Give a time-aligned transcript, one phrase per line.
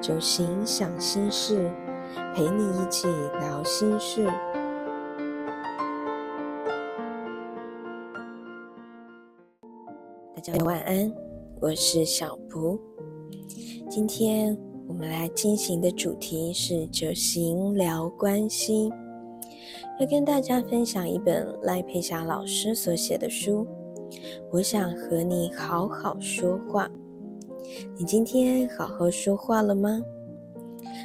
[0.00, 1.68] 酒行想心事，
[2.32, 3.08] 陪你一起
[3.40, 4.26] 聊心事。
[10.36, 11.12] 大家晚安，
[11.60, 12.78] 我是小蒲。
[13.90, 14.56] 今天
[14.86, 18.88] 我们来进行的主题是酒行聊关系，
[19.98, 23.66] 要跟大家分享一本赖佩霞老师所写的书。
[24.52, 26.88] 我想和你好好说话。
[27.96, 30.00] 你今天好好说话了吗？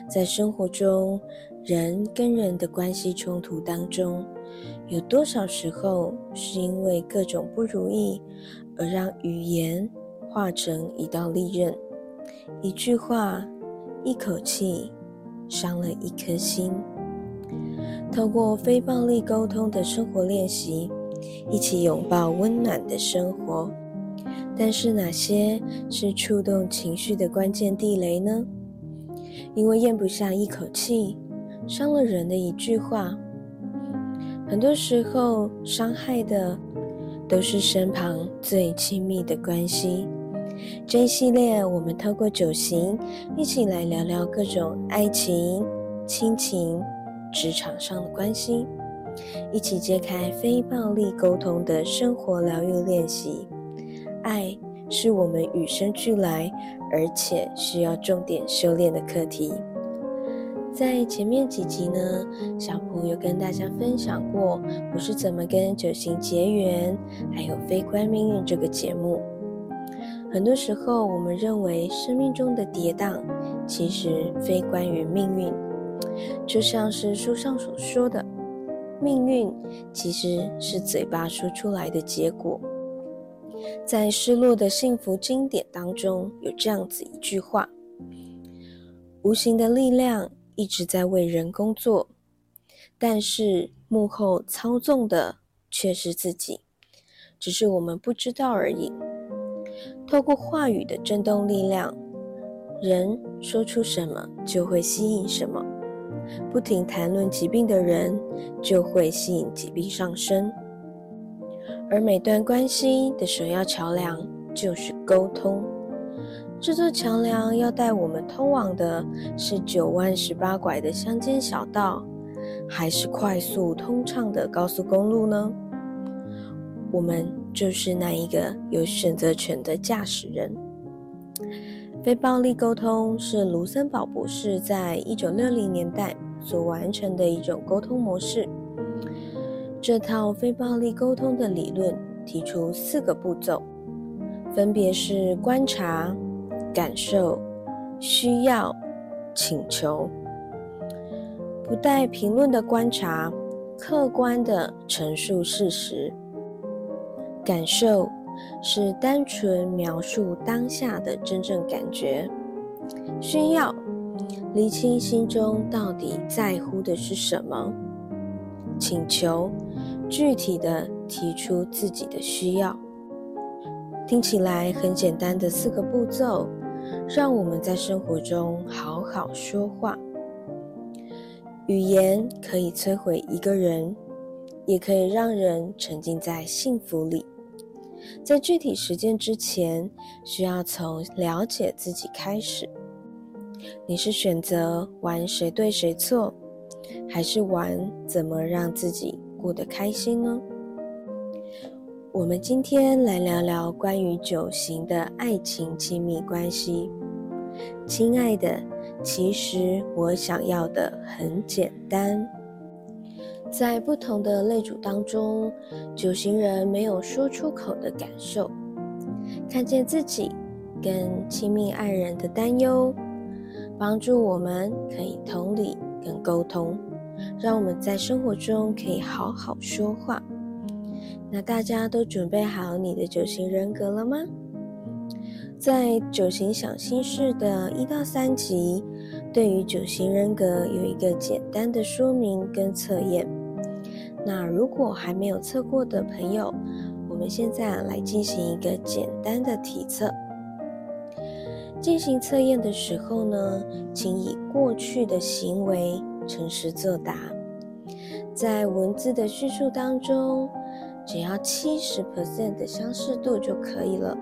[0.09, 1.20] 在生活中，
[1.63, 4.26] 人跟人的关系冲突当中，
[4.88, 8.22] 有多少时候是因为各种不如意，
[8.77, 9.90] 而让语言
[10.30, 11.76] 化成一道利刃，
[12.62, 13.46] 一句话、
[14.04, 14.91] 一口气，
[15.49, 16.71] 伤了一颗心。
[18.12, 20.90] 透过非暴力沟通的生活练习，
[21.49, 23.71] 一起拥抱温暖的生活。
[24.55, 28.46] 但是哪些是触动情绪的关键地雷呢？
[29.55, 31.18] 因为咽不下一口气，
[31.68, 33.18] 伤了人的一句话，
[34.48, 36.57] 很多时候伤害的
[37.27, 40.07] 都是身旁最亲密的关系。
[40.85, 42.98] 这一系列，我们透过九行
[43.35, 45.65] 一起来聊聊各种爱情、
[46.05, 46.79] 亲情、
[47.34, 48.67] 职场上的关系，
[49.51, 53.48] 一起揭开非暴力沟通的生活疗愈练习。
[54.24, 54.57] 爱
[54.90, 56.52] 是我们与生俱来，
[56.91, 59.54] 而且需要重点修炼的课题。
[60.74, 62.26] 在前面几集呢，
[62.57, 64.59] 小朋友跟大家分享过
[64.94, 66.97] 我是怎么跟九星结缘，
[67.31, 69.22] 还有《非观命运》这个节目。
[70.31, 73.22] 很多时候，我们认为生命中的跌宕，
[73.68, 75.53] 其实非关于命运，
[76.47, 78.25] 就像是书上所说的，
[79.00, 79.53] 命运
[79.91, 82.59] 其实是嘴巴说出来的结果。
[83.86, 87.68] 在失落的幸福经典当中，有这样子一句话
[89.24, 92.09] ：“无形的力量一直在为人工作，
[92.97, 95.38] 但是幕后操纵的
[95.69, 96.59] 却是自己，
[97.40, 98.91] 只是我们不知道而已。”
[100.07, 101.96] 透过话语的震动力量，
[102.81, 105.63] 人说出什么就会吸引什么。
[106.52, 108.18] 不停谈论疾病的人，
[108.62, 110.52] 就会吸引疾病上升。
[111.93, 114.17] 而每段关系的首要桥梁
[114.51, 115.63] 就是沟通。
[116.59, 119.05] 这座桥梁要带我们通往的
[119.37, 122.03] 是九弯十八拐的乡间小道，
[122.67, 125.53] 还是快速通畅的高速公路呢？
[126.91, 130.51] 我们就是那一个有选择权的驾驶人。
[132.03, 138.49] 非暴力沟通是卢森堡博士在一九六零年代所完成的一种沟通模式。
[139.83, 141.94] 这套非暴力沟通的理论
[142.25, 143.61] 提出四个步骤，
[144.55, 146.16] 分别是观察、
[146.73, 147.38] 感受、
[147.99, 148.73] 需要、
[149.35, 150.09] 请求。
[151.66, 153.29] 不带评论的观察，
[153.77, 156.09] 客观的陈述事实；
[157.43, 158.07] 感受
[158.61, 162.25] 是单纯描述当下的真正感觉；
[163.19, 163.75] 需要
[164.53, 167.69] 厘清心中到底在乎的是什么；
[168.83, 169.49] 请求。
[170.09, 172.77] 具体的提出自己的需要，
[174.05, 176.49] 听起来很简单的四个步骤，
[177.07, 179.97] 让我们在生活中好好说话。
[181.67, 183.95] 语言可以摧毁一个人，
[184.66, 187.25] 也可以让人沉浸在幸福里。
[188.22, 189.89] 在具体实践之前，
[190.25, 192.69] 需要从了解自己开始。
[193.88, 196.33] 你是选择玩谁对谁错，
[197.09, 197.77] 还是玩
[198.07, 199.19] 怎么让自己？
[199.41, 200.41] 过得开心呢？
[202.13, 206.89] 我们今天来聊聊关于九型的爱情亲密关系。
[207.85, 208.57] 亲爱的，
[209.03, 212.25] 其实我想要的很简单。
[213.51, 215.51] 在不同的类组当中，
[215.93, 218.49] 九型人没有说出口的感受，
[219.49, 220.31] 看见自己
[220.81, 222.93] 跟亲密爱人的担忧，
[223.78, 226.78] 帮助我们可以同理跟沟通。
[227.40, 230.22] 让我们在生活中可以好好说话。
[231.32, 234.17] 那大家都准备好你的九型人格了吗？
[235.58, 238.84] 在九型想心事的一到三集，
[239.32, 243.28] 对于九型人格有一个简单的说明跟测验。
[244.26, 246.53] 那如果还没有测过的朋友，
[247.09, 250.09] 我们现在来进行一个简单的体测。
[251.84, 253.62] 进行测验的时候呢，
[253.94, 256.02] 请以过去的行为。
[256.26, 257.16] 诚实作答，
[258.34, 260.50] 在文字的叙述当中，
[261.06, 264.18] 只要七十 percent 的相似度就可以了，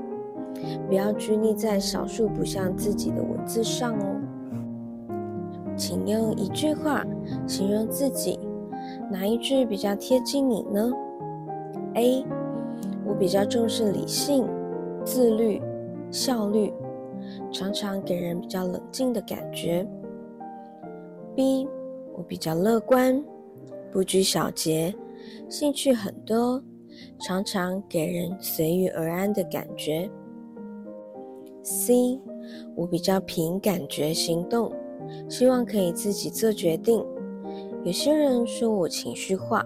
[0.87, 4.19] 不要拘泥在少数不像自己的文字上哦。
[5.75, 7.05] 请用一句话
[7.45, 8.39] 形容自己，
[9.11, 10.91] 哪一句比较贴近你呢
[11.93, 12.25] ？A，
[13.05, 14.47] 我比较重视理性、
[15.05, 15.61] 自律、
[16.09, 16.73] 效率，
[17.51, 19.85] 常常给人比较冷静的感觉。
[21.35, 21.67] B，
[22.13, 23.23] 我比较乐观，
[23.91, 24.93] 不拘小节，
[25.49, 26.61] 兴趣很多，
[27.19, 30.09] 常常给人随遇而安的感觉。
[31.63, 32.19] C，
[32.75, 34.71] 我比较凭感觉行动。
[35.27, 37.05] 希望可以自己做决定。
[37.83, 39.65] 有些人说我情绪化。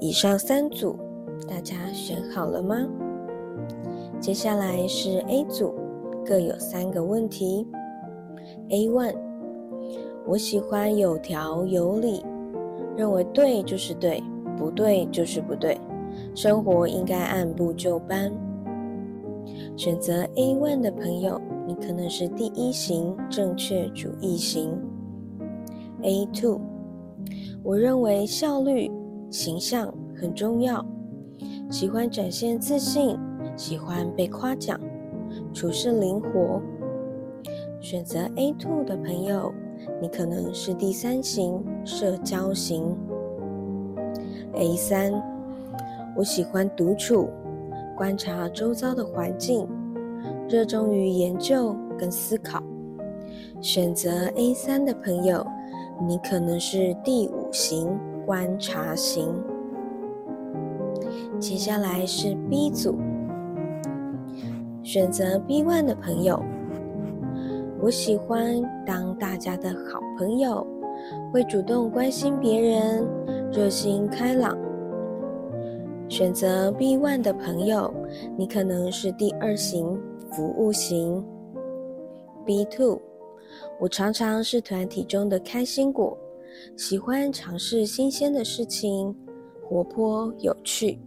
[0.00, 0.96] 以上三组，
[1.48, 2.88] 大家选好了吗？
[4.20, 5.74] 接下来是 A 组，
[6.28, 7.66] 各有三个问题。
[8.68, 9.16] A one，
[10.26, 12.22] 我喜欢有条有理，
[12.98, 14.22] 认为对就是对，
[14.54, 15.80] 不对就是不对，
[16.34, 18.30] 生活应该按部就班。
[19.74, 21.40] 选择 A one 的朋友。
[21.66, 24.70] 你可能是第一型正确主义型。
[26.00, 26.58] A two，
[27.62, 28.90] 我认为效率、
[29.28, 30.82] 形象很重要，
[31.70, 33.18] 喜欢展现自信，
[33.54, 34.80] 喜欢被夸奖，
[35.58, 36.62] 处事灵活。
[37.80, 39.52] 选择 A two 的朋友，
[40.00, 42.96] 你可能是第三型社交型。
[44.54, 45.20] A 三，
[46.16, 47.28] 我喜欢独处，
[47.96, 49.66] 观察周遭的环境。
[50.48, 52.62] 热衷于研究跟思考，
[53.60, 55.44] 选择 A 三的朋友，
[56.06, 59.34] 你可能是第五型观察型。
[61.40, 62.96] 接下来是 B 组，
[64.88, 66.42] 选择 B one 的朋友，
[67.78, 70.66] 我喜欢当大家的好朋友，
[71.30, 73.06] 会主动关心别人，
[73.52, 74.56] 热心开朗。
[76.08, 77.92] 选择 B one 的朋友，
[78.34, 80.00] 你可能是第二型。
[80.30, 81.22] 服务型
[82.46, 82.98] ，B two，
[83.78, 86.16] 我常常是团体中的开心果，
[86.78, 89.14] 喜欢尝试新鲜的事情，
[89.68, 90.98] 活泼有趣。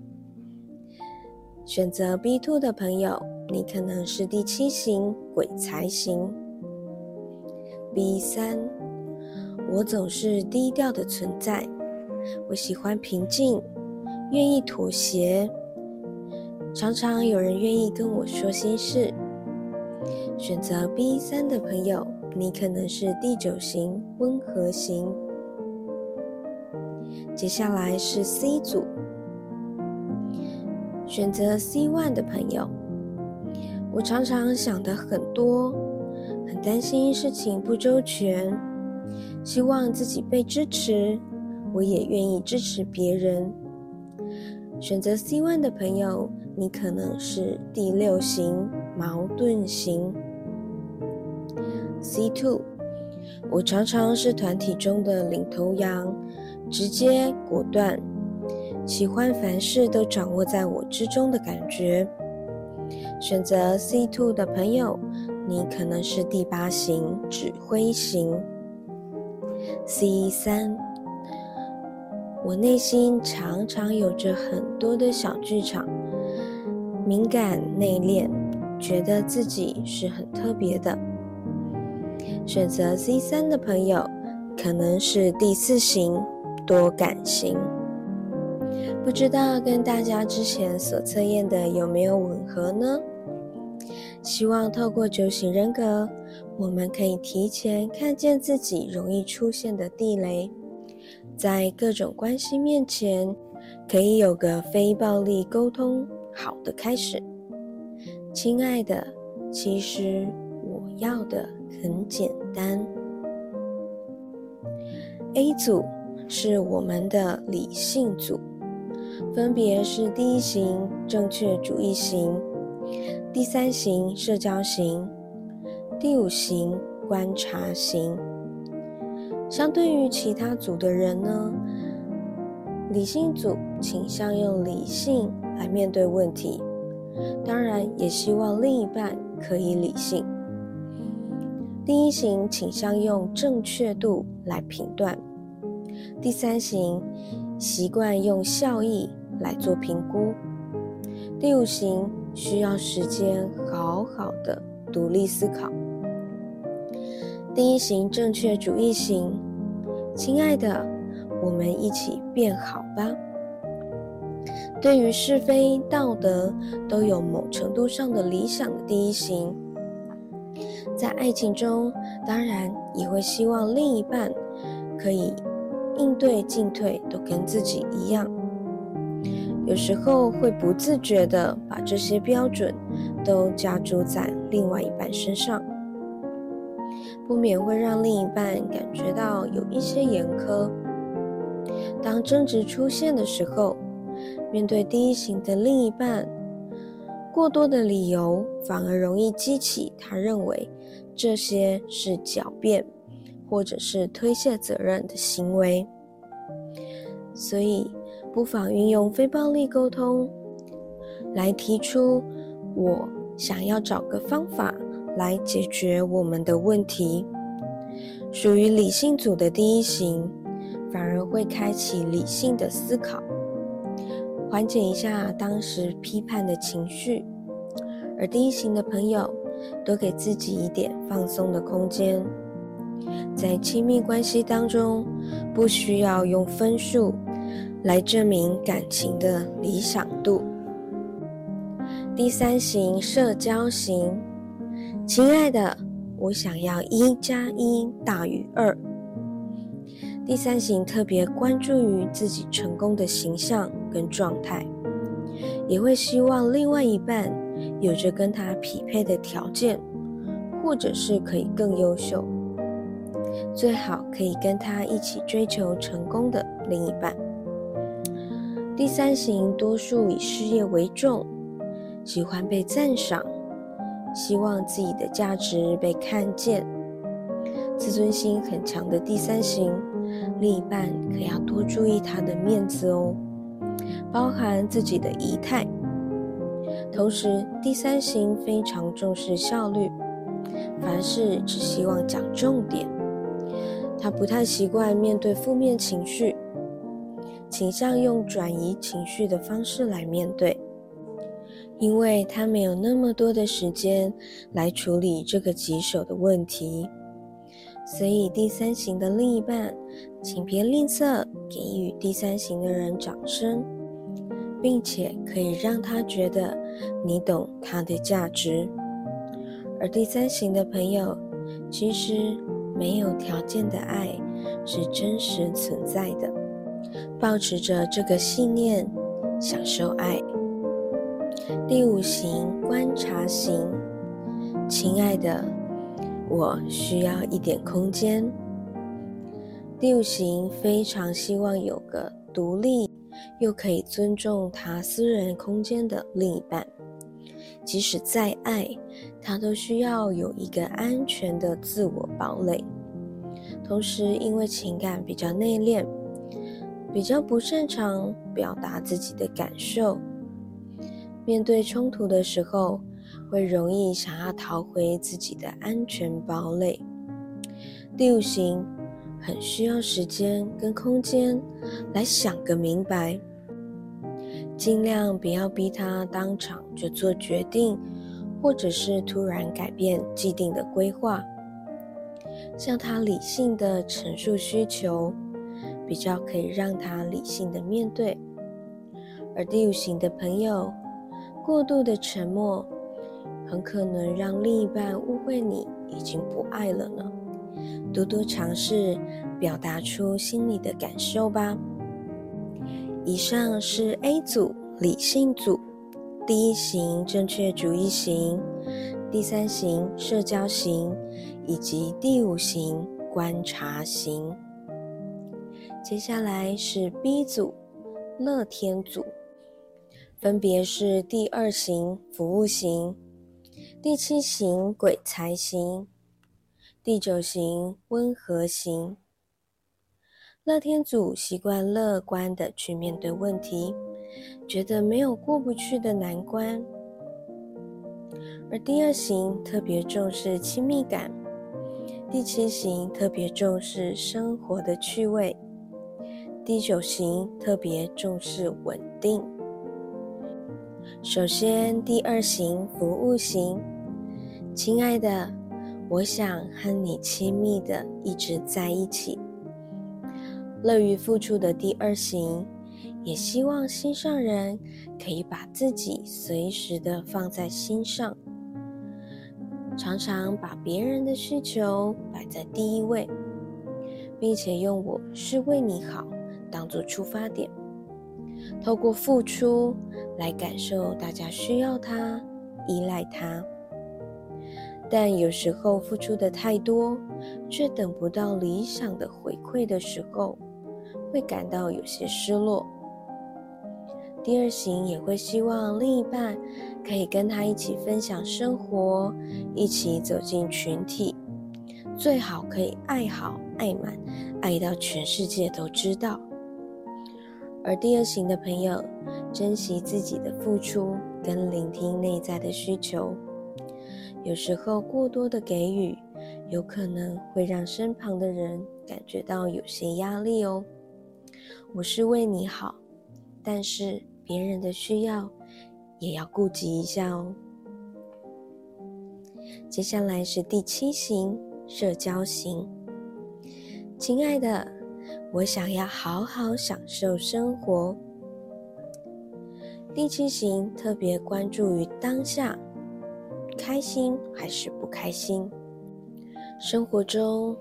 [1.66, 3.22] 选择 B two 的朋友，
[3.52, 6.34] 你可能是第七型鬼才型。
[7.94, 8.58] B 三，
[9.70, 11.68] 我总是低调的存在，
[12.50, 13.62] 我喜欢平静，
[14.32, 15.50] 愿意妥协。
[16.74, 19.14] 常常有人愿意跟我说心事。
[20.38, 25.14] 选择 B 三的朋友，你可能是第九型温和型。
[27.36, 28.86] 接下来是 C 组，
[31.06, 32.68] 选择 C one 的朋友，
[33.92, 35.74] 我常常想的很多，
[36.48, 38.58] 很担心事情不周全，
[39.44, 41.20] 希望自己被支持，
[41.74, 43.52] 我也愿意支持别人。
[44.80, 46.30] 选择 C one 的朋友。
[46.54, 50.14] 你可能是第六型矛盾型。
[52.02, 52.60] C two，
[53.50, 56.14] 我常常是团体中的领头羊，
[56.70, 57.98] 直接果断，
[58.86, 62.06] 喜欢凡事都掌握在我之中的感觉。
[63.22, 64.98] 选择 C two 的朋友，
[65.48, 68.36] 你可能是第八型指挥型。
[69.86, 70.76] C 三，
[72.44, 75.88] 我内心常常有着很多的小剧场。
[77.06, 78.28] 敏感内敛，
[78.80, 80.98] 觉得自己是很特别的。
[82.48, 84.04] 选择 C 三的朋友，
[84.58, 86.20] 可能是第四型
[86.66, 87.56] 多感型。
[89.04, 93.00] 不知道跟大家之前所测验的有没有吻合呢？
[94.24, 96.08] 希望透过九型人格，
[96.58, 100.50] 我们可以提前看见自己容易出现的地雷，
[101.36, 103.36] 在各种关系面前，
[103.90, 106.08] 可以有个非暴力沟通。
[106.34, 107.22] 好的开始，
[108.34, 109.06] 亲爱的，
[109.52, 110.28] 其实
[110.64, 111.50] 我要的
[111.82, 112.86] 很简单。
[115.34, 115.84] A 组
[116.28, 118.40] 是我们的理性组，
[119.34, 122.40] 分别是第一型正确主义型、
[123.34, 125.08] 第三型社交型、
[126.00, 128.18] 第五型观察型。
[129.50, 131.54] 相对于其他组的人呢，
[132.92, 135.32] 理性组倾向用理性。
[135.58, 136.60] 来面对问题，
[137.46, 140.26] 当然也希望另一半可以理性。
[141.86, 145.16] 第一型倾向用正确度来评断，
[146.20, 147.00] 第三型
[147.60, 149.08] 习惯用效益
[149.40, 150.34] 来做评估，
[151.40, 154.62] 第五型需要时间好好的
[154.92, 155.70] 独立思考。
[157.54, 159.38] 第一型正确主义型，
[160.16, 160.86] 亲爱的，
[161.44, 163.08] 我们一起变好吧。
[164.82, 166.52] 对于是非道德
[166.90, 169.54] 都有某程度上的理想的第一型，
[170.96, 171.94] 在爱情中，
[172.26, 174.32] 当然也会希望另一半
[174.98, 175.34] 可以
[175.98, 178.26] 应对进退都跟自己一样。
[179.72, 182.76] 有时候会不自觉的把这些标准
[183.24, 185.64] 都加注在另外一半身上，
[187.26, 190.70] 不免会让另一半感觉到有一些严苛。
[192.04, 193.78] 当争执出现的时候，
[194.52, 196.28] 面对第一型的另一半，
[197.34, 200.70] 过多的理由反而容易激起他认为
[201.16, 202.86] 这些是狡辩
[203.50, 205.88] 或者是推卸责任的行为，
[207.34, 207.90] 所以。
[208.34, 210.30] 不妨运用非暴力沟通
[211.34, 212.24] 来提出，
[212.76, 214.74] 我想要找个方法
[215.18, 217.26] 来解决我们的问题。
[218.32, 220.30] 属于理性组的第一型，
[220.94, 223.22] 反而会开启理性的思考，
[224.50, 227.26] 缓解一下当时批判的情绪。
[228.18, 229.30] 而第一型的朋友，
[229.84, 232.26] 多给自己一点放松的空间，
[233.36, 235.06] 在亲密关系当中，
[235.54, 237.14] 不需要用分数。
[237.84, 240.42] 来证明感情的理想度。
[242.16, 244.12] 第三型社交型，
[245.08, 245.76] 亲爱的，
[246.18, 248.78] 我想要一加一大于二。
[250.26, 254.66] 第三型特别关注于自己成功的形象跟状态，
[255.68, 257.34] 也会希望另外一半
[257.80, 259.80] 有着跟他匹配的条件，
[260.64, 262.24] 或者是可以更优秀，
[263.56, 267.16] 最好可以跟他一起追求成功的另一半。
[268.82, 271.24] 第三型多数以事业为重，
[272.04, 273.24] 喜欢被赞赏，
[274.16, 276.66] 希望自己的价值被看见，
[277.78, 279.72] 自尊心很强的第三型，
[280.40, 283.16] 另一半可要多注意他的面子哦，
[284.12, 285.64] 包含自己的仪态。
[286.92, 289.92] 同时，第三型非常重视效率，
[290.82, 292.90] 凡事只希望讲重点，
[294.00, 296.36] 他不太习惯面对负面情绪。
[297.52, 300.58] 倾向用转移情绪的方式来面对，
[301.80, 304.12] 因为他没有那么多的时间
[304.54, 306.90] 来处理这个棘手的问题。
[307.86, 309.76] 所以，第三型的另一半，
[310.24, 313.62] 请别吝啬给予第三型的人掌声，
[314.62, 316.58] 并且可以让他觉得
[317.06, 318.70] 你懂他的价值。
[319.80, 321.18] 而第三型的朋友，
[321.70, 322.14] 其实
[322.78, 324.18] 没有条件的爱
[324.66, 326.32] 是真实存在的。
[327.20, 328.90] 保持着这个信念，
[329.40, 330.22] 享受爱。
[331.68, 333.68] 第五型观察型，
[334.68, 335.44] 亲爱的，
[336.30, 338.30] 我需要一点空间。
[339.80, 342.90] 第五型非常希望有个独立
[343.40, 346.66] 又可以尊重他私人空间的另一半，
[347.66, 348.68] 即使再爱，
[349.22, 352.64] 他都需要有一个安全的自我堡垒。
[353.64, 355.86] 同时，因为情感比较内敛。
[356.94, 359.98] 比较不擅长表达自己的感受，
[361.26, 362.82] 面对冲突的时候，
[363.32, 366.80] 会容易想要逃回自己的安全堡垒。
[367.98, 368.66] 第五型
[369.22, 371.42] 很需要时间跟空间
[371.94, 373.18] 来想个明白，
[374.58, 377.80] 尽量不要逼他当场就做决定，
[378.42, 381.24] 或者是突然改变既定的规划，
[382.58, 385.14] 向他理性的陈述需求。
[385.92, 388.18] 比较可以让他理性的面对，
[389.36, 390.72] 而第五型的朋友，
[391.46, 392.66] 过度的沉默，
[393.46, 397.12] 很可能让另一半误会你已经不爱了呢。
[397.94, 398.98] 多多尝试
[399.38, 401.58] 表达出心里的感受吧。
[403.04, 405.60] 以上是 A 组理性组，
[406.26, 408.40] 第一型正确主义型，
[409.12, 410.96] 第三型社交型，
[411.46, 414.34] 以及第五型观察型。
[415.84, 417.54] 接下来是 B 组，
[418.20, 419.04] 乐天组，
[420.20, 422.96] 分别是第二型服务型、
[423.82, 425.88] 第七型鬼才型、
[426.84, 428.96] 第九型温和型。
[430.44, 433.74] 乐天组习惯乐观的去面对问题，
[434.48, 436.64] 觉得没有过不去的难关。
[438.52, 441.12] 而第二型特别重视亲密感，
[442.12, 445.36] 第七型特别重视生活的趣味。
[446.44, 449.22] 第九型特别重视稳定。
[451.04, 453.60] 首先，第二型服务型，
[454.56, 455.32] 亲爱的，
[455.88, 459.20] 我想和你亲密的一直在一起。
[460.64, 462.44] 乐于付出的第二型，
[463.04, 464.58] 也希望心上人
[465.00, 468.18] 可以把自己随时的放在心上，
[469.78, 473.08] 常常把别人的需求摆在第一位，
[474.20, 476.04] 并且用“我是为你好”
[476.52, 477.50] 当做出发点，
[478.62, 479.76] 透过付出
[480.20, 482.22] 来感受大家需要他、
[482.68, 483.44] 依赖他。
[484.90, 486.98] 但有时候付出的太多，
[487.50, 490.38] 却等不到理想的回馈的时候，
[491.14, 492.66] 会感到有些失落。
[494.24, 496.38] 第二型也会希望另一半
[496.86, 499.12] 可以跟他一起分享生活，
[499.56, 501.16] 一起走进群体，
[501.98, 503.98] 最好可以爱好爱满，
[504.42, 506.20] 爱到全世界都知道。
[507.64, 508.84] 而第二型的朋友，
[509.34, 513.16] 珍惜自己的付出跟聆听内在的需求，
[514.24, 515.98] 有时候过多的给予，
[516.50, 520.64] 有可能会让身旁的人感觉到有些压力哦。
[521.74, 522.76] 我是为你好，
[523.44, 524.02] 但是。
[524.24, 525.30] 别人的需要
[526.00, 527.36] 也要顾及一下哦。
[529.68, 531.38] 接下来是第七型
[531.68, 532.66] 社交型，
[533.98, 534.66] 亲爱的，
[535.32, 537.96] 我想要好好享受生活。
[539.94, 542.58] 第七型特别关注于当下，
[543.58, 545.50] 开心还是不开心？
[546.60, 547.56] 生活中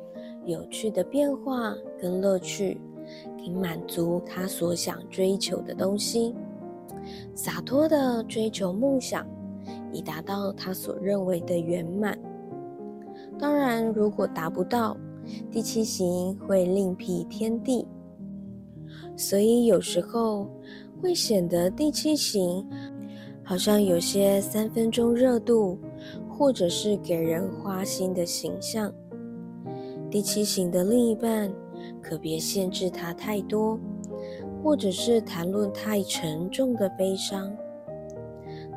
[0.45, 2.81] 有趣的变化跟乐趣，
[3.37, 6.35] 可以满足他所想追求的东西。
[7.35, 9.27] 洒脱的追求梦想，
[9.93, 12.19] 以达到他所认为的圆满。
[13.39, 14.97] 当然，如果达不到，
[15.51, 17.87] 第七型会另辟天地。
[19.17, 20.49] 所以有时候
[21.01, 22.67] 会显得第七型
[23.45, 25.79] 好像有些三分钟热度，
[26.29, 28.93] 或者是给人花心的形象。
[30.11, 31.53] 第七型的另一半
[32.03, 33.79] 可别限制他太多。
[34.63, 37.51] 或者是谈论太沉重的悲伤，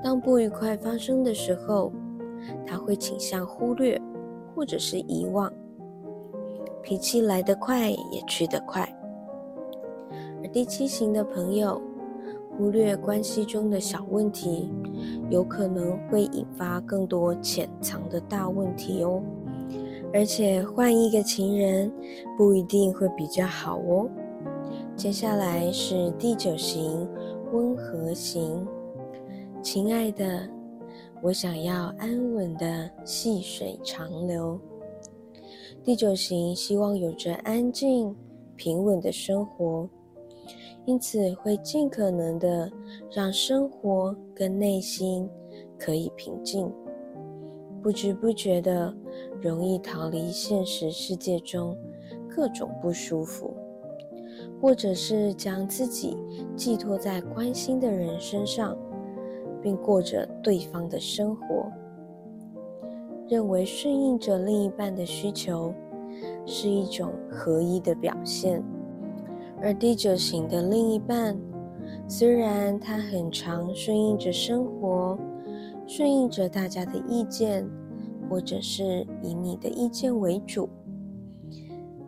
[0.01, 1.91] 当不愉快发生的时候，
[2.66, 4.01] 他会倾向忽略，
[4.55, 5.51] 或者是遗忘。
[6.83, 8.87] 脾气来得快，也去得快。
[10.43, 11.81] 而第七型的朋友，
[12.57, 14.69] 忽略关系中的小问题，
[15.29, 19.24] 有可能会引发更多潜藏的大问题哦。
[20.13, 21.91] 而且换一个情人，
[22.37, 24.07] 不一定会比较好哦。
[24.96, 27.07] 接下来是第九型
[27.51, 28.67] 温和型，
[29.61, 30.48] 亲爱的，
[31.22, 34.59] 我想要安稳的细水长流。
[35.83, 38.15] 第九型希望有着安静
[38.55, 39.85] 平稳的生活，
[40.85, 42.72] 因此会尽可能的
[43.11, 45.29] 让生活跟内心
[45.77, 46.72] 可以平静，
[47.81, 48.96] 不知不觉的
[49.41, 51.77] 容易逃离现实世界中
[52.29, 53.53] 各种不舒服。
[54.61, 56.15] 或者是将自己
[56.55, 58.77] 寄托在关心的人身上，
[59.61, 61.69] 并过着对方的生活，
[63.29, 65.74] 认为顺应着另一半的需求
[66.46, 68.64] 是一种合一的表现。
[69.62, 71.38] 而第九型的另一半，
[72.07, 75.18] 虽然他很常顺应着生活，
[75.88, 77.66] 顺应着大家的意见，
[78.29, 80.68] 或者是以你的意见为主，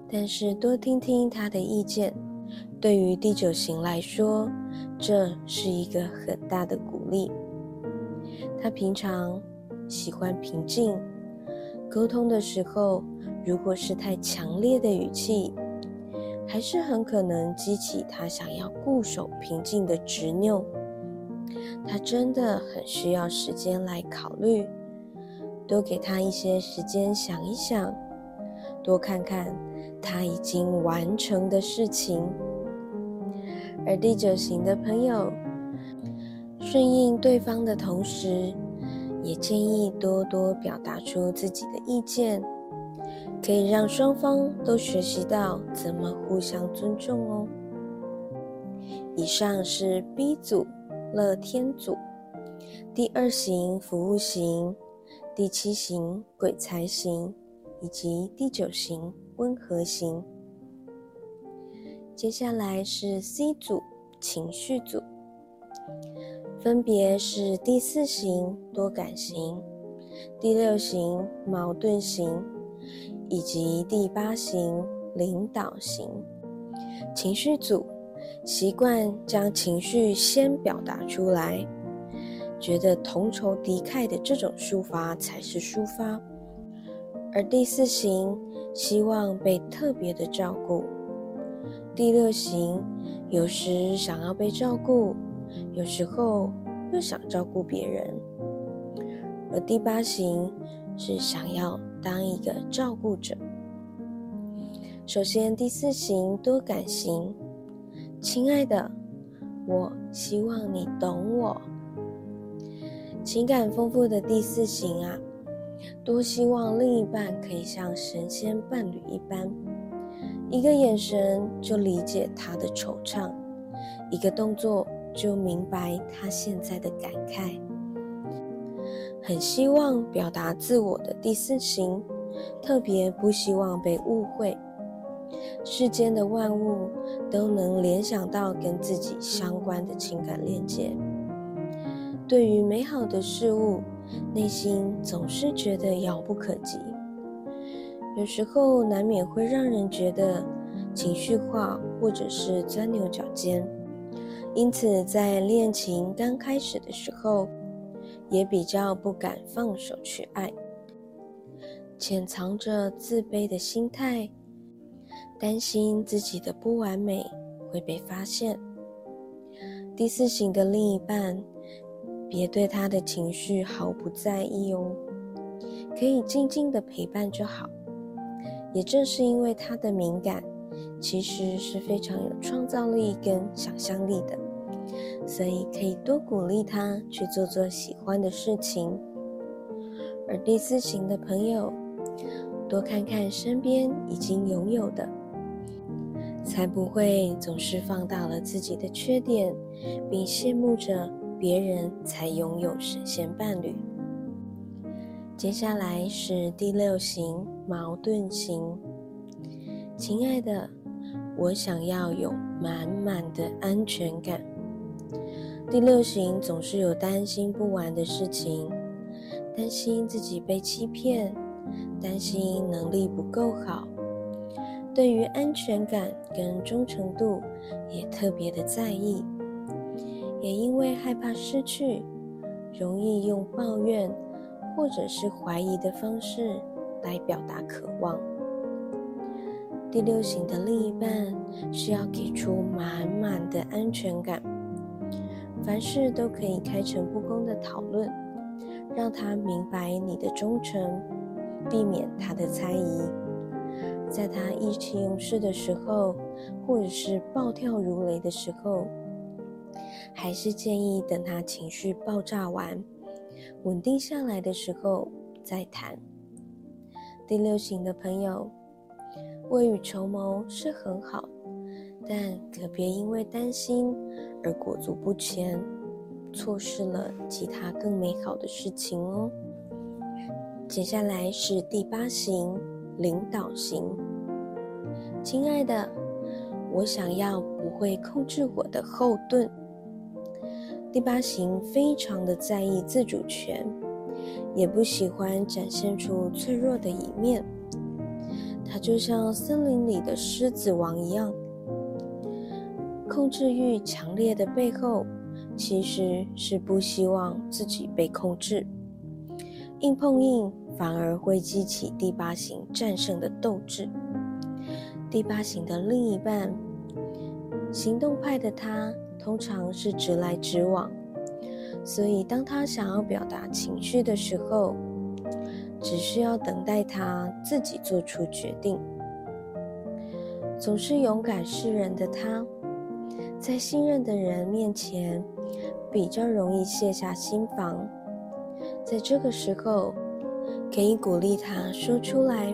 [0.10, 2.14] 但是多听听他的意见。
[2.82, 4.50] 对于第九型来说，
[5.00, 7.32] 这是一个很大的鼓励。
[8.62, 9.42] 他平常
[9.88, 10.98] 喜欢平静，
[11.90, 13.04] 沟通的时候，
[13.46, 15.54] 如果是太强烈的语气，
[16.48, 20.64] 还是很可能激起他想要固守平静的执拗。
[21.88, 24.68] 他真的很需要时间来考虑，
[25.68, 27.94] 多给他一些时间想一想，
[28.84, 29.56] 多看看
[30.02, 32.24] 他已经完成的事情。
[33.86, 35.32] 而第九型的朋友，
[36.60, 38.52] 顺应对方的同时，
[39.26, 42.40] 也建议多多表达出自己的意见，
[43.44, 47.48] 可以让双方都学习到怎么互相尊重哦。
[49.16, 50.64] 以上是 B 组
[51.12, 51.98] 乐天组，
[52.94, 54.76] 第二型服务型，
[55.36, 57.34] 第七型鬼才型，
[57.82, 60.24] 以及第九型温和型。
[62.16, 63.82] 接下来是 C 组
[64.20, 65.02] 情绪组，
[66.66, 69.62] 分别是第四型多感型、
[70.40, 72.44] 第六型矛盾型
[73.30, 76.10] 以及第八型领导型。
[77.14, 77.86] 情绪组
[78.44, 81.64] 习惯将情绪先表达出来，
[82.60, 86.20] 觉得同仇敌忾的这种抒发才是抒发，
[87.32, 88.36] 而第四型
[88.74, 90.84] 希望被特别的照顾。
[91.94, 92.84] 第六型
[93.30, 95.16] 有时想要被照顾，
[95.74, 96.52] 有时候
[96.92, 98.04] 又想照顾别人；
[99.52, 100.52] 而第八型
[100.98, 103.36] 是想要当一个照顾者。
[105.06, 107.34] 首先，第四型多感型，
[108.20, 108.90] 亲爱的，
[109.68, 111.62] 我希望你懂我。
[113.24, 115.18] 情感丰富的第四型啊，
[116.04, 119.52] 多希望另一半可以像神仙伴侣一般，
[120.50, 123.32] 一个眼神就理解他的惆怅，
[124.10, 127.60] 一个动作就明白他现在的感慨。
[129.24, 132.04] 很希望表达自我的第四型，
[132.62, 134.56] 特别不希望被误会。
[135.64, 136.90] 世间的万物
[137.32, 140.96] 都能联想到跟自己相关的情感链接。
[142.28, 143.82] 对于美好的事物，
[144.34, 146.78] 内心总是觉得遥不可及。
[148.18, 150.44] 有时候难免会让人觉得
[150.94, 153.68] 情绪化，或者是钻牛角尖。
[154.56, 157.48] 因此，在恋情刚开始的时候，
[158.30, 160.52] 也比较不敢放手去爱，
[161.98, 164.30] 潜藏着自卑的心态。
[165.38, 167.26] 担心自己的不完美
[167.70, 168.58] 会被发现。
[169.94, 171.44] 第四型的另一半，
[172.30, 174.96] 别对他的情绪毫不在意哦，
[176.00, 177.70] 可以静静的陪伴就好。
[178.74, 180.42] 也正是因为他的敏感，
[181.02, 184.40] 其实是非常有创造力跟想象力的，
[185.26, 188.98] 所以可以多鼓励他去做做喜欢的事情。
[190.28, 191.72] 而第四型的朋友，
[192.68, 195.08] 多看看身边已经拥有的。
[196.44, 199.52] 才不会总是放大了自己的缺点，
[200.12, 203.76] 并羡慕着别人才拥有神仙伴侣。
[205.36, 208.62] 接下来是第六型矛盾型。
[209.98, 210.70] 亲爱的，
[211.36, 214.40] 我想要有满满的安全感。
[215.72, 218.70] 第六型总是有担心不完的事情，
[219.58, 221.34] 担心自己被欺骗，
[222.00, 223.88] 担心能力不够好。
[224.94, 227.42] 对于安全感跟忠诚度
[227.90, 229.26] 也特别的在意，
[230.40, 232.06] 也因为害怕失去，
[232.80, 234.10] 容易用抱怨
[234.78, 236.56] 或者是怀疑的方式
[237.04, 238.18] 来表达渴望。
[239.92, 241.36] 第六型的另一半
[241.72, 244.42] 是要给出满满的安全感，
[245.66, 248.08] 凡事都可以开诚布公的讨论，
[248.96, 251.02] 让他明白你的忠诚，
[251.68, 253.02] 避免他的猜疑。
[254.08, 256.16] 在他意气用事的时候，
[256.68, 258.86] 或者是暴跳如雷的时候，
[260.14, 262.82] 还是建议等他情绪爆炸完、
[263.64, 265.08] 稳定下来的时候
[265.44, 265.98] 再谈。
[267.28, 268.48] 第六型的朋友，
[269.50, 271.28] 未雨绸缪是很好，
[272.08, 273.96] 但可别因为担心
[274.46, 275.60] 而裹足不前，
[276.32, 279.30] 错失了其他更美好的事情哦。
[280.68, 282.58] 接下来是第八型。
[282.98, 283.84] 领导型，
[285.22, 285.86] 亲爱的，
[286.72, 289.52] 我想要不会控制我的后盾。
[290.94, 293.68] 第八型非常的在意自主权，
[294.56, 297.44] 也不喜欢展现出脆弱的一面。
[298.64, 301.34] 他就像森林里的狮子王一样，
[303.10, 305.06] 控制欲强烈的背后，
[305.56, 308.66] 其实是不希望自己被控制。
[309.80, 310.52] 硬碰硬。
[310.78, 313.88] 反而会激起第八型战胜的斗志。
[315.10, 316.54] 第八型的另一半，
[317.72, 320.92] 行动派的他通常是直来直往，
[321.86, 324.76] 所以当他想要表达情绪的时候，
[325.80, 328.78] 只需要等待他自己做出决定。
[330.60, 332.46] 总是勇敢示人的他，
[333.40, 335.24] 在信任的人面前
[335.92, 337.88] 比较容易卸下心防，
[338.84, 339.94] 在这个时候。
[340.74, 342.54] 可以鼓励他说出来，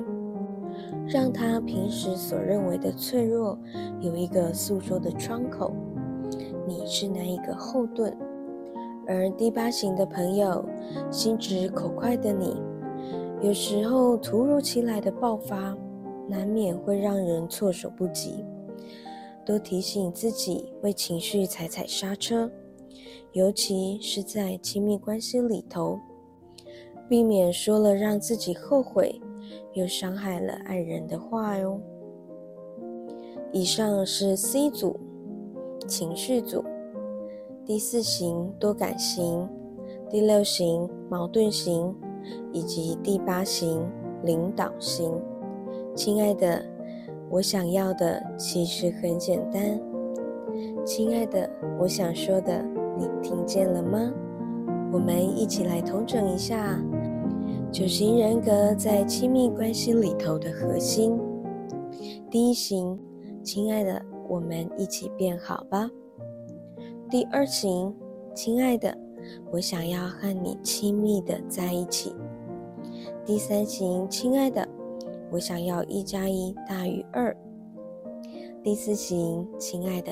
[1.07, 3.57] 让他平时所认为的脆弱
[3.99, 5.73] 有一个诉说的窗口。
[6.67, 8.15] 你是那一个后盾，
[9.07, 10.63] 而第八型的朋友，
[11.09, 12.61] 心直口快的你，
[13.41, 15.75] 有时候突如其来的爆发，
[16.27, 18.45] 难免会让人措手不及。
[19.45, 22.51] 多提醒自己为情绪踩踩刹车，
[23.33, 25.99] 尤其是在亲密关系里头。
[27.09, 29.19] 避免说了让自己后悔
[29.73, 31.77] 又伤害了爱人的话哟。
[33.51, 34.97] 以上是 C 组
[35.85, 36.63] 情绪组，
[37.65, 39.45] 第四型多感型，
[40.09, 41.93] 第六型矛盾型，
[42.53, 43.85] 以及第八型
[44.23, 45.11] 领导型。
[45.93, 46.65] 亲爱的，
[47.31, 49.79] 我想要的其实很简单。
[50.85, 52.61] 亲爱的，我想说的，
[52.97, 54.11] 你听见了吗？
[54.91, 56.77] 我们一起来统整一下。
[57.71, 61.17] 九型人格在亲密关系里头的核心。
[62.29, 62.99] 第一型，
[63.41, 65.89] 亲爱的，我们一起变好吧。
[67.09, 67.95] 第二型，
[68.35, 68.93] 亲爱的，
[69.51, 72.13] 我想要和你亲密的在一起。
[73.25, 74.67] 第三型，亲爱的，
[75.31, 77.35] 我想要一加一大于二。
[78.61, 80.11] 第四型，亲爱的，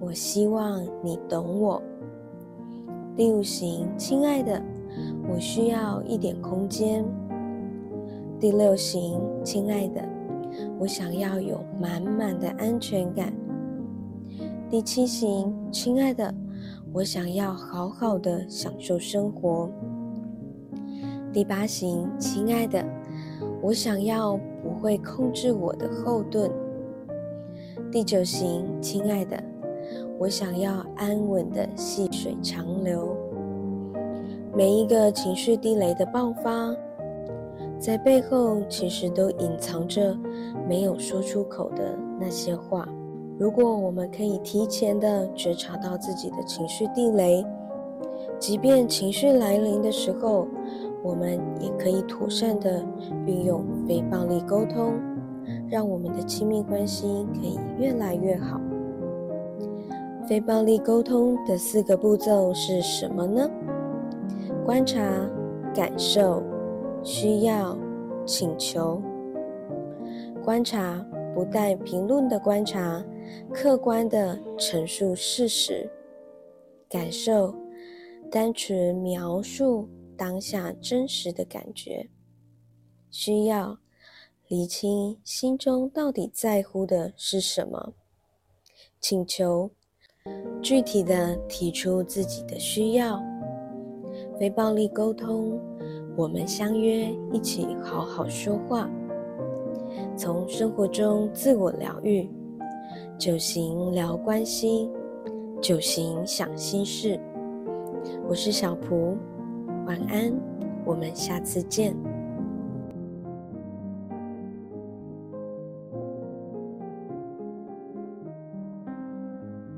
[0.00, 1.82] 我希望你懂我。
[3.16, 4.62] 第五型，亲爱的。
[5.28, 7.04] 我需要一点空间。
[8.38, 10.06] 第六型，亲爱的，
[10.78, 13.32] 我想要有满满的安全感。
[14.70, 16.32] 第七型，亲爱的，
[16.92, 19.68] 我想要好好的享受生活。
[21.32, 22.84] 第八型，亲爱的，
[23.64, 26.50] 我想要不会控制我的后盾。
[27.90, 29.42] 第九型，亲爱的，
[30.18, 33.16] 我想要安稳的细水长流。
[34.54, 36.76] 每一个情绪地雷的爆发，
[37.78, 40.14] 在背后其实都隐藏着
[40.68, 42.86] 没有说出口的那些话。
[43.38, 47.42] 如果我们可以提前的觉察到自己的情绪地雷，
[48.38, 50.46] 即便情绪来临的时候，
[51.04, 52.82] 我们也可以妥善的
[53.26, 54.94] 运用非暴力沟通，
[55.68, 58.58] 让我们的亲密关系可以越来越好。
[60.26, 63.46] 非暴力沟通的四个步骤是什么呢？
[64.64, 64.98] 观察、
[65.74, 66.42] 感受、
[67.02, 67.76] 需要、
[68.24, 69.02] 请求。
[70.42, 73.04] 观察不带评论的观察，
[73.52, 75.86] 客观的陈述事实；
[76.88, 77.54] 感受
[78.30, 82.08] 单纯描述当下真实的感觉；
[83.10, 83.78] 需要
[84.48, 87.92] 厘清心中到底在乎的是什么；
[89.00, 89.70] 请求
[90.62, 93.22] 具体的提出自己的需要。
[94.38, 95.60] 非暴力沟通，
[96.16, 98.88] 我们相约一起好好说话，
[100.16, 102.28] 从生活中自我疗愈。
[103.18, 104.90] 九行聊关系，
[105.60, 107.18] 九行想心事。
[108.28, 109.16] 我是小蒲，
[109.86, 110.32] 晚安，
[110.86, 111.94] 我们下次见。